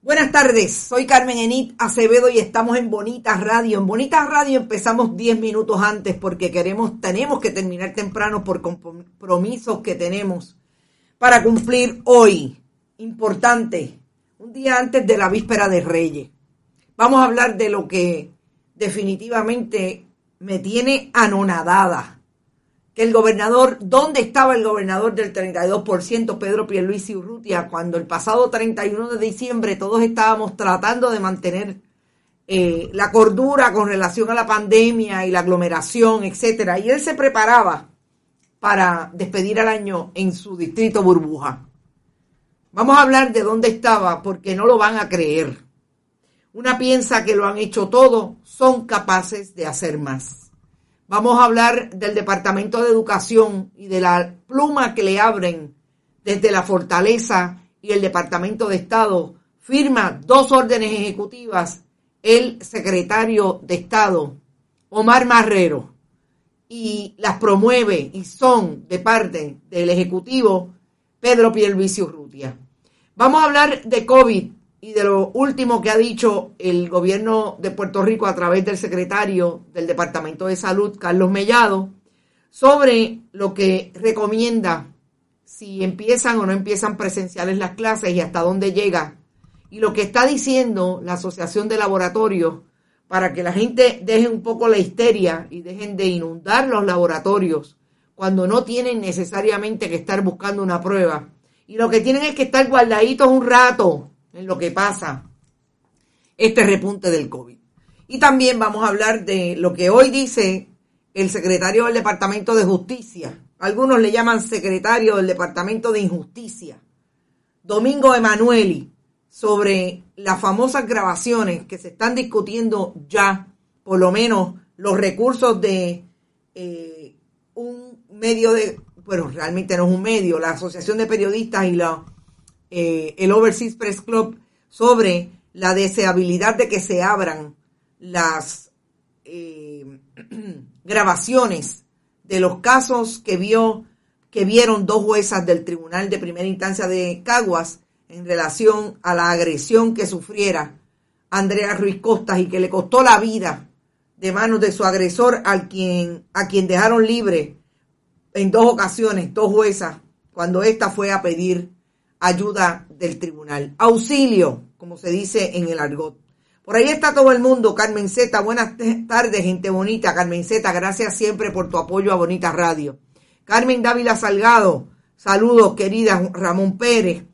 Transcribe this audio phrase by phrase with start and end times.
[0.00, 3.78] Buenas tardes, soy Carmen Enit Acevedo y estamos en Bonitas Radio.
[3.78, 9.80] En Bonitas Radio empezamos 10 minutos antes porque queremos, tenemos que terminar temprano por compromisos
[9.80, 10.56] que tenemos
[11.18, 12.56] para cumplir hoy.
[12.98, 13.98] Importante,
[14.38, 16.30] un día antes de la víspera de Reyes.
[16.96, 18.30] Vamos a hablar de lo que
[18.76, 20.06] definitivamente
[20.38, 22.17] me tiene anonadada
[22.98, 29.10] el gobernador, ¿dónde estaba el gobernador del 32%, Pedro Pierluisi Urrutia, cuando el pasado 31
[29.10, 31.80] de diciembre todos estábamos tratando de mantener
[32.48, 37.14] eh, la cordura con relación a la pandemia y la aglomeración, etcétera, y él se
[37.14, 37.88] preparaba
[38.58, 41.68] para despedir al año en su distrito burbuja.
[42.72, 45.56] Vamos a hablar de dónde estaba porque no lo van a creer.
[46.52, 50.47] Una piensa que lo han hecho todo, son capaces de hacer más.
[51.10, 55.74] Vamos a hablar del Departamento de Educación y de la pluma que le abren
[56.22, 59.34] desde la fortaleza y el Departamento de Estado.
[59.58, 61.80] Firma dos órdenes ejecutivas
[62.22, 64.36] el secretario de Estado,
[64.90, 65.94] Omar Marrero,
[66.68, 70.74] y las promueve y son de parte del Ejecutivo
[71.20, 72.54] Pedro Pierluisi Urrutia.
[73.16, 77.72] Vamos a hablar de COVID y de lo último que ha dicho el gobierno de
[77.72, 81.90] Puerto Rico a través del secretario del Departamento de Salud, Carlos Mellado,
[82.50, 84.94] sobre lo que recomienda
[85.44, 89.16] si empiezan o no empiezan presenciales las clases y hasta dónde llega.
[89.70, 92.60] Y lo que está diciendo la Asociación de Laboratorios
[93.08, 97.76] para que la gente deje un poco la histeria y dejen de inundar los laboratorios
[98.14, 101.28] cuando no tienen necesariamente que estar buscando una prueba.
[101.66, 105.24] Y lo que tienen es que estar guardaditos un rato en lo que pasa
[106.36, 107.58] este repunte del COVID.
[108.06, 110.68] Y también vamos a hablar de lo que hoy dice
[111.12, 113.36] el secretario del Departamento de Justicia.
[113.58, 116.80] Algunos le llaman secretario del Departamento de Injusticia.
[117.64, 118.92] Domingo Emanueli,
[119.28, 123.48] sobre las famosas grabaciones que se están discutiendo ya,
[123.82, 126.04] por lo menos los recursos de
[126.54, 127.16] eh,
[127.54, 132.04] un medio de, bueno, realmente no es un medio, la Asociación de Periodistas y la
[132.70, 134.38] eh, el Overseas Press Club
[134.68, 137.56] sobre la deseabilidad de que se abran
[137.98, 138.70] las
[139.24, 140.00] eh,
[140.84, 141.84] grabaciones
[142.24, 143.84] de los casos que vio
[144.30, 149.30] que vieron dos juezas del Tribunal de Primera Instancia de Caguas en relación a la
[149.30, 150.78] agresión que sufriera
[151.30, 153.68] Andrea Ruiz Costas y que le costó la vida
[154.16, 157.56] de manos de su agresor al quien, a quien dejaron libre
[158.34, 159.96] en dos ocasiones, dos juezas,
[160.32, 161.70] cuando ésta fue a pedir
[162.20, 163.74] ayuda del tribunal.
[163.78, 166.16] Auxilio, como se dice en el argot.
[166.64, 167.74] Por ahí está todo el mundo.
[167.74, 168.74] Carmen Z, buenas
[169.08, 170.14] tardes, gente bonita.
[170.14, 172.98] Carmen Z, gracias siempre por tu apoyo a Bonita Radio.
[173.44, 177.24] Carmen Dávila Salgado, saludos, querida Ramón Pérez.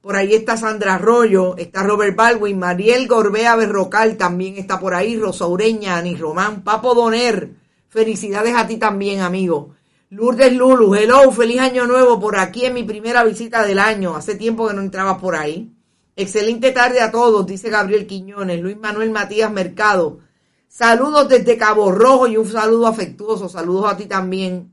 [0.00, 5.18] Por ahí está Sandra Arroyo, está Robert Baldwin, Mariel Gorbea Berrocal también está por ahí,
[5.18, 7.50] Rosa Ureña, Ani Román, Papo Doner.
[7.90, 9.74] Felicidades a ti también, amigo.
[10.12, 14.16] Lourdes Lulu, hello, feliz año nuevo por aquí en mi primera visita del año.
[14.16, 15.72] Hace tiempo que no entraba por ahí.
[16.16, 20.18] Excelente tarde a todos, dice Gabriel Quiñones, Luis Manuel Matías Mercado.
[20.66, 23.48] Saludos desde Cabo Rojo y un saludo afectuoso.
[23.48, 24.72] Saludos a ti también.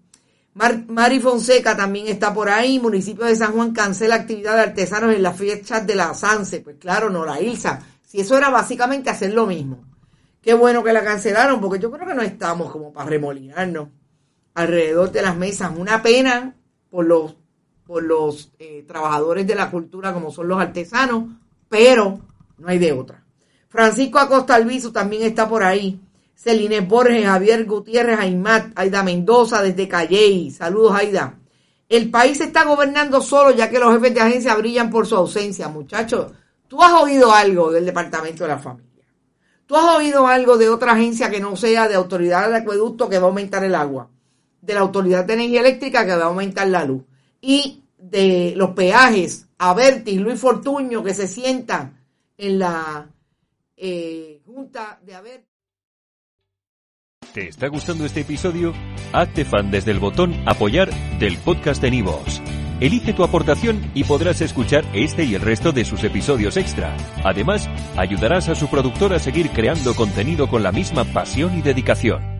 [0.55, 2.79] Mari Fonseca también está por ahí.
[2.79, 6.61] Municipio de San Juan cancela actividad de artesanos en las fiestas de la Sanse.
[6.61, 7.79] Pues claro, no la Ilsa.
[8.03, 9.83] Si eso era básicamente hacer lo mismo.
[10.41, 13.89] Qué bueno que la cancelaron, porque yo creo que no estamos como para remolinarnos
[14.57, 15.71] alrededor de las mesas.
[15.77, 16.55] Una pena
[16.89, 17.35] por los,
[17.85, 21.25] por los eh, trabajadores de la cultura como son los artesanos,
[21.69, 22.19] pero
[22.57, 23.23] no hay de otra.
[23.69, 26.01] Francisco Acosta Alviso también está por ahí.
[26.33, 30.49] Celine Borges, Javier Gutiérrez, Aymat, Aida Mendoza desde Calley.
[30.49, 31.35] Saludos, Aida.
[31.87, 35.67] El país está gobernando solo ya que los jefes de agencia brillan por su ausencia.
[35.67, 36.31] Muchachos,
[36.67, 39.05] ¿tú has oído algo del Departamento de la Familia?
[39.67, 43.19] ¿Tú has oído algo de otra agencia que no sea de autoridad de acueducto que
[43.19, 44.09] va a aumentar el agua?
[44.61, 47.03] De la Autoridad de Energía Eléctrica que va a aumentar la luz
[47.41, 51.97] y de los peajes a Vertis, Luis Fortuño que se sientan
[52.37, 53.09] en la
[53.75, 55.47] eh, Junta de Avertis.
[57.33, 58.73] ¿Te está gustando este episodio?
[59.13, 60.89] Hazte fan desde el botón apoyar
[61.19, 62.41] del podcast de Nivos.
[62.79, 66.95] Elige tu aportación y podrás escuchar este y el resto de sus episodios extra.
[67.23, 72.36] Además, ayudarás a su productor a seguir creando contenido con la misma pasión y dedicación.